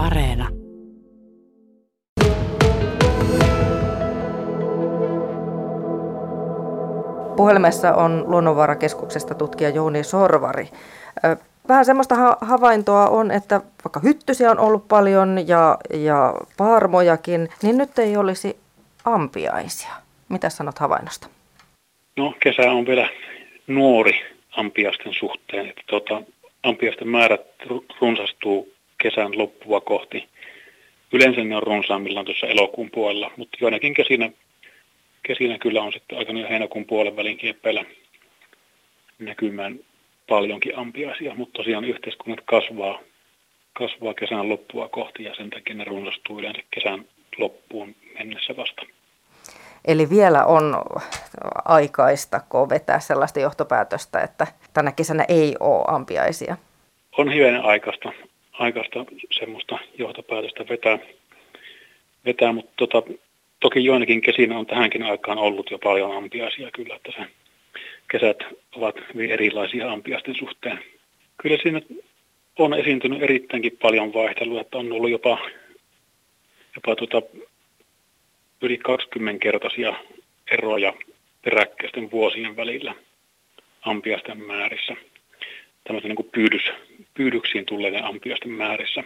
Areena. 0.00 0.48
Puhelimessa 7.36 7.94
on 7.94 8.24
Luonnonvarakeskuksesta 8.26 9.34
tutkija 9.34 9.70
Jouni 9.70 10.04
Sorvari. 10.04 10.68
Vähän 11.68 11.84
semmoista 11.84 12.14
havaintoa 12.40 13.08
on, 13.08 13.30
että 13.30 13.60
vaikka 13.84 14.00
hyttysiä 14.00 14.50
on 14.50 14.58
ollut 14.58 14.88
paljon 14.88 15.48
ja, 15.48 15.78
ja 15.94 16.34
paarmojakin, 16.56 17.48
niin 17.62 17.78
nyt 17.78 17.98
ei 17.98 18.16
olisi 18.16 18.56
ampiaisia. 19.04 19.92
Mitä 20.28 20.50
sanot 20.50 20.78
havainnosta? 20.78 21.28
No 22.16 22.34
kesä 22.42 22.62
on 22.62 22.86
vielä 22.86 23.08
nuori 23.66 24.20
ampiasten 24.50 25.14
suhteen. 25.14 25.68
Että 25.68 25.82
tota, 25.86 26.22
ampiasten 26.62 27.08
määrät 27.08 27.40
runsastuu 28.00 28.72
kesän 29.02 29.38
loppua 29.38 29.80
kohti. 29.80 30.28
Yleensä 31.12 31.44
ne 31.44 31.56
on 31.56 31.62
runsaammillaan 31.62 32.26
tuossa 32.26 32.46
elokuun 32.46 32.90
puolella, 32.90 33.30
mutta 33.36 33.58
joinakin 33.60 33.94
kesinä, 33.94 34.30
kesinä 35.22 35.58
kyllä 35.58 35.82
on 35.82 35.92
sitten 35.92 36.18
aikana 36.18 36.40
jo 36.40 36.48
heinäkuun 36.48 36.84
puolen 36.84 37.16
välin 37.16 37.36
kieppeillä 37.36 37.84
näkymään 39.18 39.80
paljonkin 40.28 40.78
ampiaisia, 40.78 41.34
mutta 41.34 41.56
tosiaan 41.56 41.84
yhteiskunnat 41.84 42.40
kasvaa, 42.44 42.98
kasvaa 43.72 44.14
kesän 44.14 44.48
loppua 44.48 44.88
kohti 44.88 45.24
ja 45.24 45.34
sen 45.34 45.50
takia 45.50 45.74
ne 45.74 45.84
runsastuu 45.84 46.38
yleensä 46.38 46.62
kesän 46.70 47.04
loppuun 47.38 47.94
mennessä 48.18 48.56
vasta. 48.56 48.82
Eli 49.84 50.10
vielä 50.10 50.44
on 50.44 50.82
aikaista 51.64 52.40
vetää 52.70 53.00
sellaista 53.00 53.40
johtopäätöstä, 53.40 54.20
että 54.20 54.46
tänä 54.74 54.92
kesänä 54.92 55.24
ei 55.28 55.54
ole 55.60 55.84
ampiaisia? 55.88 56.56
On 57.18 57.34
hyvin 57.34 57.56
aikaista, 57.56 58.12
aikaista 58.60 59.04
semmoista 59.32 59.78
johtopäätöstä 59.98 60.68
vetää, 60.68 60.98
vetää 62.24 62.52
mutta 62.52 62.72
tota, 62.76 63.02
toki 63.60 63.84
joinakin 63.84 64.20
kesinä 64.20 64.58
on 64.58 64.66
tähänkin 64.66 65.02
aikaan 65.02 65.38
ollut 65.38 65.70
jo 65.70 65.78
paljon 65.78 66.16
ampiaisia 66.16 66.70
kyllä, 66.70 66.96
että 66.96 67.12
se 67.12 67.26
kesät 68.10 68.38
ovat 68.76 68.96
hyvin 69.14 69.30
erilaisia 69.30 69.92
ampiasten 69.92 70.34
suhteen. 70.34 70.78
Kyllä 71.42 71.56
siinä 71.62 71.80
on 72.58 72.74
esiintynyt 72.74 73.22
erittäinkin 73.22 73.78
paljon 73.82 74.12
vaihtelua, 74.14 74.60
että 74.60 74.78
on 74.78 74.92
ollut 74.92 75.10
jopa, 75.10 75.38
jopa 76.76 76.96
tota, 76.96 77.22
yli 78.62 78.78
20-kertaisia 78.88 79.94
eroja 80.50 80.94
peräkkäisten 81.44 82.10
vuosien 82.10 82.56
välillä 82.56 82.94
ampiasten 83.82 84.46
määrissä, 84.46 84.96
tämmöisen 85.90 86.08
niin 86.08 86.16
kuin 86.16 86.30
pyydys, 86.32 86.62
pyydyksiin 87.14 87.66
tulleiden 87.66 88.04
ampiasten 88.04 88.50
määrissä. 88.50 89.04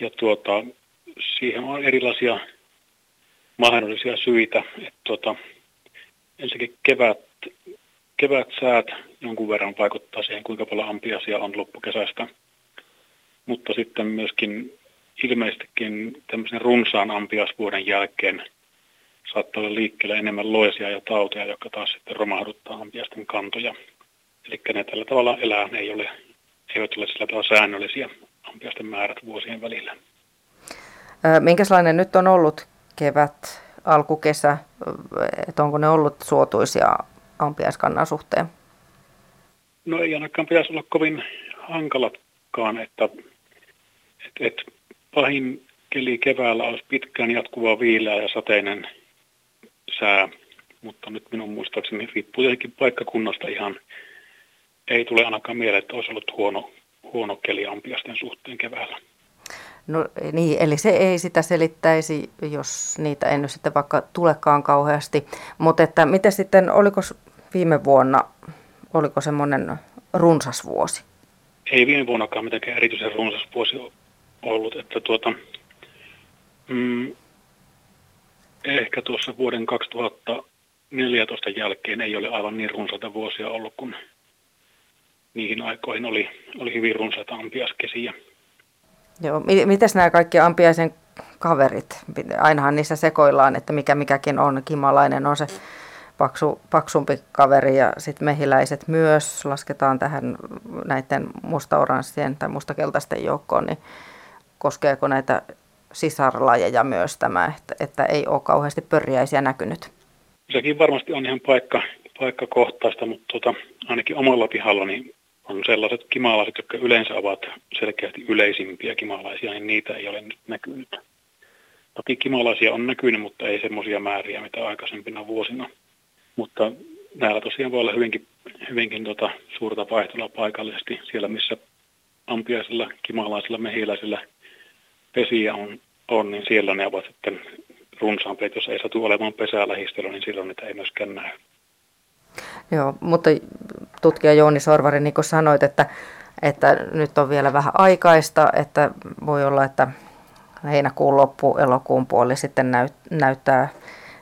Ja 0.00 0.10
tuota, 0.10 0.64
siihen 1.38 1.64
on 1.64 1.84
erilaisia 1.84 2.40
mahdollisia 3.56 4.16
syitä. 4.16 4.62
Että 4.78 5.00
tuota, 5.04 5.34
ensinnäkin 6.38 6.78
kevät, 6.82 7.18
kevät 8.16 8.48
säät 8.60 8.86
jonkun 9.20 9.48
verran 9.48 9.74
vaikuttaa 9.78 10.22
siihen, 10.22 10.44
kuinka 10.44 10.66
paljon 10.66 10.88
ampiasia 10.88 11.38
on 11.38 11.56
loppukesästä. 11.56 12.26
Mutta 13.46 13.72
sitten 13.72 14.06
myöskin 14.06 14.78
ilmeisestikin 15.24 16.22
tämmöisen 16.26 16.60
runsaan 16.60 17.10
ampiasvuoden 17.10 17.86
jälkeen 17.86 18.44
saattaa 19.32 19.62
olla 19.62 19.74
liikkeellä 19.74 20.16
enemmän 20.16 20.52
loisia 20.52 20.90
ja 20.90 21.00
tauteja, 21.00 21.46
jotka 21.46 21.70
taas 21.70 21.92
sitten 21.92 22.16
romahduttaa 22.16 22.80
ampiasten 22.80 23.26
kantoja. 23.26 23.74
Eli 24.48 24.60
ne 24.74 24.84
tällä 24.84 25.04
tavalla 25.04 25.38
elää, 25.38 25.68
ne 25.68 25.78
ei 25.78 25.92
ole, 25.92 26.08
eivät 26.74 26.96
ole 26.96 27.06
sillä 27.06 27.26
tavalla 27.26 27.48
säännöllisiä 27.48 28.10
ampiasten 28.42 28.86
määrät 28.86 29.16
vuosien 29.26 29.60
välillä. 29.60 29.96
Minkälainen 31.40 31.96
nyt 31.96 32.16
on 32.16 32.26
ollut 32.26 32.66
kevät, 32.96 33.64
alkukesä, 33.84 34.58
että 35.48 35.62
onko 35.62 35.78
ne 35.78 35.88
ollut 35.88 36.16
suotuisia 36.22 36.96
ampiaiskannan 37.38 38.06
suhteen? 38.06 38.46
No 39.84 39.98
ei 40.02 40.14
ainakaan 40.14 40.46
pitäisi 40.46 40.72
olla 40.72 40.84
kovin 40.88 41.24
hankalatkaan, 41.58 42.78
että, 42.78 43.04
että, 44.26 44.40
että 44.40 44.62
pahin 45.14 45.66
keli 45.90 46.18
keväällä 46.18 46.64
olisi 46.64 46.84
pitkään 46.88 47.30
jatkuva 47.30 47.78
viileä 47.80 48.22
ja 48.22 48.28
sateinen 48.28 48.88
sää, 49.98 50.28
mutta 50.82 51.10
nyt 51.10 51.24
minun 51.30 51.50
muistaakseni 51.50 52.08
riippuu 52.14 52.44
tietenkin 52.44 52.74
paikkakunnasta 52.78 53.48
ihan, 53.48 53.76
ei 54.88 55.04
tule 55.04 55.24
ainakaan 55.24 55.56
mieleen, 55.56 55.82
että 55.82 55.96
olisi 55.96 56.10
ollut 56.10 56.32
huono, 56.36 56.70
huono 57.12 57.36
keli 57.36 57.66
ampiasten 57.66 58.16
suhteen 58.16 58.58
keväällä. 58.58 58.98
No 59.86 60.06
niin, 60.32 60.56
eli 60.60 60.76
se 60.76 60.90
ei 60.90 61.18
sitä 61.18 61.42
selittäisi, 61.42 62.30
jos 62.50 62.98
niitä 62.98 63.28
ei 63.28 63.38
nyt 63.38 63.50
sitten 63.50 63.74
vaikka 63.74 64.02
tulekaan 64.12 64.62
kauheasti. 64.62 65.24
Mutta 65.58 65.82
että 65.82 66.06
miten 66.06 66.32
sitten, 66.32 66.70
oliko 66.70 67.00
viime 67.54 67.84
vuonna, 67.84 68.24
oliko 68.94 69.20
semmoinen 69.20 69.76
runsas 70.12 70.66
vuosi? 70.66 71.04
Ei 71.70 71.86
viime 71.86 72.06
vuonnakaan 72.06 72.44
mitenkään 72.44 72.76
erityisen 72.76 73.12
runsas 73.12 73.48
vuosi 73.54 73.76
ollut, 74.42 74.76
että 74.76 75.00
tuota, 75.00 75.32
mm, 76.68 77.12
ehkä 78.64 79.02
tuossa 79.02 79.36
vuoden 79.36 79.66
2014 79.66 81.50
jälkeen 81.50 82.00
ei 82.00 82.16
ole 82.16 82.28
aivan 82.28 82.56
niin 82.56 82.70
runsaita 82.70 83.14
vuosia 83.14 83.48
ollut, 83.48 83.74
kun 83.76 83.94
niihin 85.34 85.62
aikoihin 85.62 86.04
oli, 86.04 86.28
oli 86.58 86.74
hyvin 86.74 86.96
runsaita 86.96 87.34
ampiaskesiä. 87.34 88.12
Joo, 89.20 89.42
mitäs 89.66 89.94
nämä 89.94 90.10
kaikki 90.10 90.38
ampiaisen 90.38 90.94
kaverit? 91.38 92.04
Ainahan 92.38 92.76
niissä 92.76 92.96
sekoillaan, 92.96 93.56
että 93.56 93.72
mikä 93.72 93.94
mikäkin 93.94 94.38
on. 94.38 94.62
Kimalainen 94.64 95.26
on 95.26 95.36
se 95.36 95.46
paksu, 96.18 96.60
paksumpi 96.70 97.18
kaveri 97.32 97.76
ja 97.76 97.92
sitten 97.98 98.24
mehiläiset 98.24 98.88
myös 98.88 99.44
lasketaan 99.44 99.98
tähän 99.98 100.36
näiden 100.84 101.26
musta-oranssien 101.42 102.36
tai 102.36 102.48
mustakeltaisten 102.48 103.24
joukkoon, 103.24 103.66
niin 103.66 103.78
koskeeko 104.58 105.08
näitä 105.08 105.42
sisarlajeja 105.92 106.84
myös 106.84 107.16
tämä, 107.18 107.52
että, 107.58 107.74
että 107.80 108.04
ei 108.04 108.26
ole 108.26 108.40
kauheasti 108.40 108.80
pörjäisiä 108.80 109.40
näkynyt? 109.40 109.90
Sekin 110.52 110.78
varmasti 110.78 111.12
on 111.12 111.26
ihan 111.26 111.40
paikka, 111.46 111.82
paikkakohtaista, 112.18 113.06
mutta 113.06 113.24
tuota, 113.30 113.54
ainakin 113.88 114.16
omalla 114.16 114.48
pihalla 114.48 114.84
niin 114.84 115.14
on 115.48 115.62
sellaiset 115.66 116.06
kimalaiset, 116.10 116.54
jotka 116.58 116.76
yleensä 116.76 117.14
ovat 117.14 117.46
selkeästi 117.78 118.24
yleisimpiä 118.28 118.94
kimalaisia, 118.94 119.50
niin 119.50 119.66
niitä 119.66 119.94
ei 119.94 120.08
ole 120.08 120.20
nyt 120.20 120.38
näkynyt. 120.46 120.96
Toki 121.94 122.16
kimalaisia 122.16 122.74
on 122.74 122.86
näkynyt, 122.86 123.20
mutta 123.20 123.48
ei 123.48 123.60
semmoisia 123.60 124.00
määriä, 124.00 124.40
mitä 124.40 124.66
aikaisempina 124.66 125.26
vuosina. 125.26 125.68
Mutta 126.36 126.72
näillä 127.14 127.40
tosiaan 127.40 127.72
voi 127.72 127.80
olla 127.80 127.92
hyvinkin, 127.92 128.26
hyvinkin 128.70 129.04
tota, 129.04 129.30
suurta 129.58 129.86
vaihtelua 129.90 130.28
paikallisesti 130.28 131.00
siellä, 131.10 131.28
missä 131.28 131.56
ampiaisilla, 132.26 132.90
kimalaisilla, 133.02 133.58
mehiläisillä 133.58 134.26
pesiä 135.12 135.54
on, 135.54 135.80
on, 136.08 136.30
niin 136.30 136.42
siellä 136.48 136.74
ne 136.74 136.86
ovat 136.86 137.04
sitten 137.04 137.40
runsaampia. 138.00 138.48
Jos 138.54 138.68
ei 138.68 138.78
satu 138.78 139.04
olemaan 139.04 139.32
pesää 139.32 139.68
lähistöllä, 139.68 140.10
niin 140.10 140.22
silloin 140.24 140.48
niitä 140.48 140.66
ei 140.66 140.74
myöskään 140.74 141.14
näy. 141.14 141.30
Joo, 142.70 142.94
mutta 143.00 143.30
tutkija 144.04 144.32
Jouni 144.32 144.60
Sorvari, 144.60 145.00
niin 145.00 145.14
kuin 145.14 145.24
sanoit, 145.24 145.62
että, 145.62 145.86
että 146.42 146.76
nyt 146.92 147.18
on 147.18 147.28
vielä 147.28 147.52
vähän 147.52 147.72
aikaista, 147.78 148.48
että 148.56 148.90
voi 149.26 149.44
olla, 149.44 149.64
että 149.64 149.88
heinäkuun 150.64 151.16
loppu, 151.16 151.56
elokuun 151.56 152.06
puoli 152.06 152.36
sitten 152.36 152.70
näyt, 152.70 152.92
näyttää 153.10 153.68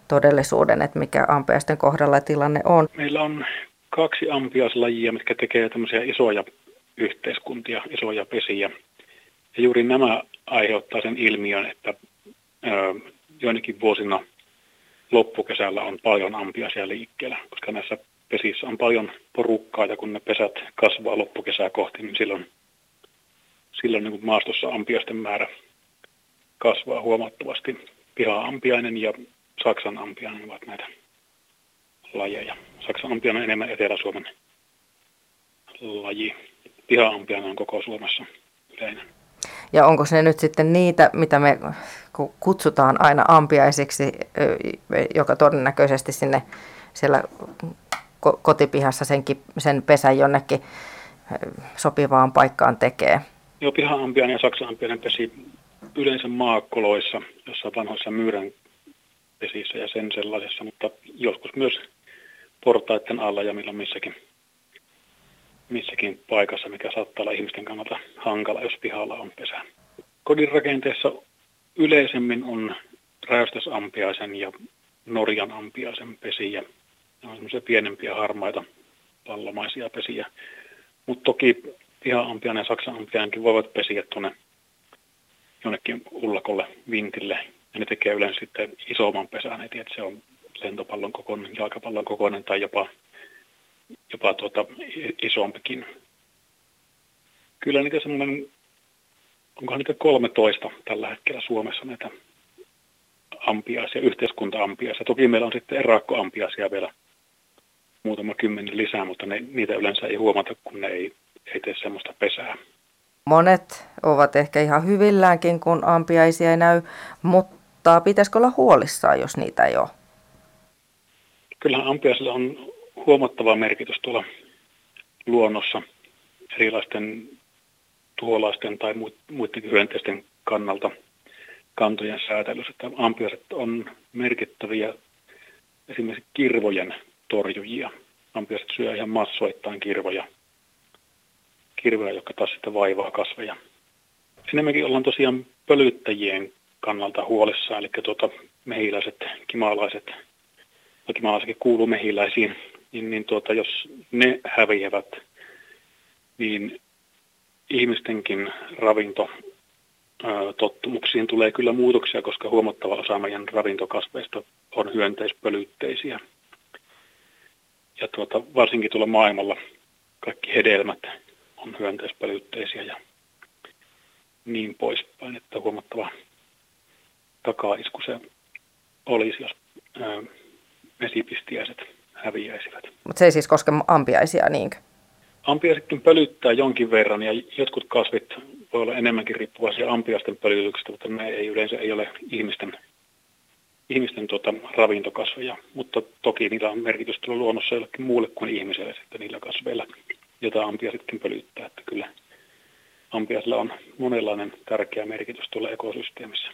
todellisuuden, 0.09 0.82
että 0.82 0.98
mikä 0.98 1.26
ampiaisten 1.28 1.78
kohdalla 1.78 2.20
tilanne 2.20 2.60
on. 2.65 2.88
Meillä 2.97 3.22
on 3.22 3.47
kaksi 3.91 4.31
ampiaislajia, 4.31 5.12
mitkä 5.12 5.34
tekee 5.34 5.69
tämmöisiä 5.69 6.03
isoja 6.03 6.44
yhteiskuntia, 6.97 7.82
isoja 7.91 8.26
pesiä. 8.26 8.70
Ja 9.56 9.62
juuri 9.62 9.82
nämä 9.82 10.23
aiheuttaa 10.46 11.00
sen 11.00 11.17
ilmiön, 11.19 11.67
että 11.67 11.94
ö, 12.67 12.94
joinakin 13.40 13.81
vuosina 13.81 14.20
loppukesällä 15.12 15.82
on 15.82 15.99
paljon 16.02 16.34
ampiaisia 16.34 16.88
liikkeellä, 16.88 17.37
koska 17.50 17.73
näissä 17.73 17.99
pesissä 18.32 18.67
on 18.67 18.79
paljon 18.79 19.12
porukkaa 19.37 19.87
ja 19.87 19.96
kun 19.96 20.12
ne 20.12 20.20
pesät 20.20 20.52
kasvaa 20.75 21.19
loppukesää 21.19 21.70
kohti, 21.70 22.02
niin 22.02 22.17
silloin, 22.17 22.50
silloin 23.81 24.05
niin 24.05 24.26
maastossa 24.26 24.69
ampiaisten 24.69 25.17
määrä 25.17 25.49
kasvaa 26.58 27.02
huomattavasti. 27.02 27.87
Piha-ampiainen 28.14 28.96
ja 28.96 29.12
Saksan 29.64 29.99
ampiainen 29.99 30.44
ovat 30.44 30.67
näitä 30.67 30.87
lajeja. 32.14 32.56
Saksan 32.87 33.12
ampiainen 33.12 33.40
on 33.40 33.44
enemmän 33.44 33.70
Etelä-Suomen 33.70 34.29
laji. 35.81 36.34
Piha-ampiainen 36.87 37.50
on 37.50 37.56
koko 37.56 37.82
Suomessa 37.82 38.25
yleinen. 38.79 39.06
Ja 39.73 39.87
onko 39.87 40.05
se 40.05 40.23
nyt 40.23 40.38
sitten 40.38 40.73
niitä, 40.73 41.11
mitä 41.12 41.38
me 41.38 41.58
kutsutaan 42.40 42.96
aina 43.00 43.25
ampiaisiksi, 43.29 44.12
joka 45.14 45.37
todennäköisesti 45.37 46.12
sinne 46.12 46.43
siellä 46.94 47.23
kotipihassa 48.42 49.04
senkin, 49.04 49.42
sen 49.58 49.82
pesän 49.82 50.19
jonnekin 50.19 50.62
sopivaan 51.76 52.32
paikkaan 52.32 52.76
tekee? 52.76 53.20
Joo, 53.60 53.72
piha-ampiainen 53.72 54.34
ja 54.34 54.38
saksa-ampiainen 54.38 54.98
pesi 54.98 55.32
yleensä 55.96 56.28
maakoloissa, 56.28 57.22
jossa 57.46 57.70
vanhoissa 57.76 58.10
myyrän 58.10 58.50
pesissä 59.38 59.78
ja 59.78 59.88
sen 59.88 60.12
sellaisessa, 60.14 60.64
mutta 60.64 60.90
joskus 61.14 61.56
myös 61.56 61.80
portaiden 62.64 63.20
alla 63.20 63.42
ja 63.42 63.54
milloin 63.54 63.76
missäkin, 63.76 64.14
missäkin 65.69 66.20
paikassa, 66.28 66.69
mikä 66.69 66.90
saattaa 66.94 67.22
olla 67.22 67.32
ihmisten 67.32 67.64
kannalta 67.64 67.98
hankala, 68.16 68.62
jos 68.62 68.76
pihalla 68.80 69.14
on 69.14 69.32
pesä. 69.36 69.60
Kodin 70.24 70.52
rakenteessa 70.52 71.12
yleisemmin 71.76 72.44
on 72.44 72.74
räystäsampiaisen 73.28 74.36
ja 74.36 74.52
Norjan 75.06 75.52
ampiaisen 75.52 76.19
pesiä. 76.19 76.62
Ne 77.22 77.28
on 77.28 77.34
semmoisia 77.34 77.60
pienempiä 77.60 78.14
harmaita 78.14 78.64
pallomaisia 79.26 79.90
pesiä. 79.90 80.26
Mutta 81.06 81.24
toki 81.24 81.62
piha-ampiainen 82.04 82.60
ja 82.60 82.69
saksa-ampiainenkin 82.69 83.42
voivat 83.42 83.72
pesiä 83.72 84.02
tuonne 84.12 84.36
jonnekin 85.64 86.02
ullakolle, 86.10 86.66
vintille. 86.90 87.38
Ja 87.74 87.80
ne 87.80 87.86
tekee 87.86 88.14
yleensä 88.14 88.40
sitten 88.40 88.72
isomman 88.90 89.28
pesän, 89.28 89.64
että 89.64 89.94
se 89.94 90.02
on 90.02 90.22
lentopallon 90.62 91.12
kokoinen, 91.12 91.56
jalkapallon 91.56 92.04
kokoinen 92.04 92.44
tai 92.44 92.60
jopa, 92.60 92.88
jopa 94.12 94.34
tuota, 94.34 94.64
isompikin. 95.22 95.86
Kyllä 97.60 97.82
niitä 97.82 98.00
semmoinen, 98.00 98.46
onkohan 99.56 99.78
niitä 99.78 99.94
13 99.94 100.70
tällä 100.84 101.08
hetkellä 101.08 101.40
Suomessa 101.46 101.84
näitä 101.84 102.10
ampiaisia, 103.46 104.00
yhteiskunta-ampiaisia. 104.00 105.04
Toki 105.04 105.28
meillä 105.28 105.46
on 105.46 105.52
sitten 105.52 105.78
erakkoampiaisia 105.78 106.70
vielä 106.70 106.92
muutama 108.04 108.34
kymmenen 108.34 108.76
lisää, 108.76 109.04
mutta 109.04 109.26
ne, 109.26 109.40
niitä 109.52 109.75
yleensä 109.75 110.06
ei 110.06 110.16
huomata, 110.16 110.54
kun 110.64 110.81
ne 110.81 110.87
ei, 110.87 111.12
ei 111.54 111.60
tee 111.60 111.75
semmoista 111.82 112.14
pesää. 112.19 112.56
Monet 113.26 113.88
ovat 114.02 114.37
ehkä 114.37 114.60
ihan 114.60 114.87
hyvilläänkin, 114.87 115.60
kun 115.60 115.84
ampiaisia 115.84 116.50
ei 116.50 116.56
näy, 116.56 116.82
mutta 117.22 118.00
pitäisikö 118.00 118.38
olla 118.38 118.52
huolissaan, 118.56 119.20
jos 119.20 119.37
niitä 119.37 119.64
ei 119.64 119.76
ole? 119.76 119.88
Kyllähän 121.60 121.87
ampiaisilla 121.87 122.32
on 122.32 122.72
huomattava 123.06 123.56
merkitys 123.56 123.96
tuolla 124.02 124.25
luonnossa 125.26 125.82
erilaisten 126.56 127.28
tuholaisten 128.16 128.78
tai 128.78 128.94
muiden 129.31 129.70
hyönteisten 129.70 130.25
kannalta 130.44 130.90
kantojen 131.75 132.20
säätelyssä. 132.28 132.72
Ampiaiset 132.96 133.52
on 133.52 133.90
merkittäviä 134.12 134.94
esimerkiksi 135.88 136.31
kirvojen 136.34 136.94
torjujia. 137.32 137.90
Ampiaiset 138.34 138.69
syö 138.76 138.94
ihan 138.94 139.08
massoittain 139.08 139.81
kirvoja, 139.81 140.25
kirvoja, 141.76 142.12
jotka 142.12 142.32
taas 142.32 142.50
sitten 142.50 142.75
vaivaa 142.75 143.11
kasveja. 143.11 143.56
Enemmänkin 144.52 144.84
ollaan 144.84 145.02
tosiaan 145.02 145.46
pölyttäjien 145.67 146.52
kannalta 146.81 147.25
huolissa, 147.25 147.79
eli 147.79 147.88
tuota, 148.05 148.29
mehiläiset, 148.64 149.17
kimalaiset, 149.46 150.06
no 151.08 151.14
kimalaisetkin 151.14 151.56
kuuluu 151.61 151.87
mehiläisiin, 151.87 152.56
niin, 152.93 153.11
niin 153.11 153.25
tuota, 153.25 153.52
jos 153.52 153.88
ne 154.11 154.40
häviävät, 154.44 155.08
niin 156.38 156.81
ihmistenkin 157.70 158.52
ravinto 158.79 159.31
tottumuksiin 160.56 161.26
tulee 161.26 161.52
kyllä 161.52 161.73
muutoksia, 161.73 162.23
koska 162.23 162.49
huomattava 162.49 162.94
osa 162.94 163.19
meidän 163.19 163.49
ravintokasveista 163.49 164.43
on 164.76 164.94
hyönteispölytteisiä. 164.94 166.20
Ja 168.02 168.08
tuota, 168.08 168.43
varsinkin 168.54 168.90
tuolla 168.90 169.06
maailmalla 169.06 169.56
kaikki 170.20 170.54
hedelmät 170.54 170.99
on 171.56 171.76
hyönteispölytteisiä 171.78 172.82
ja 172.82 172.96
niin 174.44 174.75
poispäin, 174.75 175.37
että 175.37 175.60
huomattava 175.60 176.08
takaisku 177.43 178.00
se 178.06 178.20
olisi, 179.06 179.43
jos 179.43 179.50
ää, 180.00 180.22
vesipistiäiset 181.00 181.78
häviäisivät. 182.12 182.84
Mutta 183.04 183.19
se 183.19 183.25
ei 183.25 183.32
siis 183.32 183.49
koske 183.49 183.72
ampiaisia 183.88 184.48
niinkö? 184.48 184.76
Ampiaisetkin 185.43 186.00
pölyttää 186.00 186.52
jonkin 186.52 186.90
verran 186.90 187.22
ja 187.22 187.32
jotkut 187.58 187.84
kasvit 187.88 188.34
voi 188.72 188.82
olla 188.82 188.94
enemmänkin 188.94 189.37
riippuvaisia 189.37 189.93
ampiaisten 189.93 190.37
pölytyksestä, 190.37 190.93
mutta 190.93 191.08
ne 191.08 191.28
ei 191.28 191.46
yleensä 191.46 191.76
ei 191.76 191.93
ole 191.93 192.08
ihmisten, 192.31 192.78
ihmisten 193.93 194.27
tuota, 194.27 194.55
ravintokasveja. 194.77 195.56
Mutta 195.75 196.03
toki 196.23 196.49
niillä 196.49 196.71
on 196.71 196.79
merkitys 196.79 197.19
tuolla 197.21 197.43
luonnossa 197.43 197.75
jollekin 197.75 198.06
muulle 198.06 198.29
kuin 198.35 198.56
ihmiselle 198.56 198.94
sitten 198.94 199.21
niillä 199.21 199.41
kasveilla, 199.41 199.87
jota 200.41 200.62
ampiaisetkin 200.62 201.21
pölyttää. 201.21 201.67
Että 201.67 201.83
kyllä 201.87 202.09
ampiaisilla 203.11 203.56
on 203.56 203.73
monenlainen 203.99 204.53
tärkeä 204.65 205.06
merkitys 205.06 205.49
tuolla 205.50 205.71
ekosysteemissä. 205.71 206.53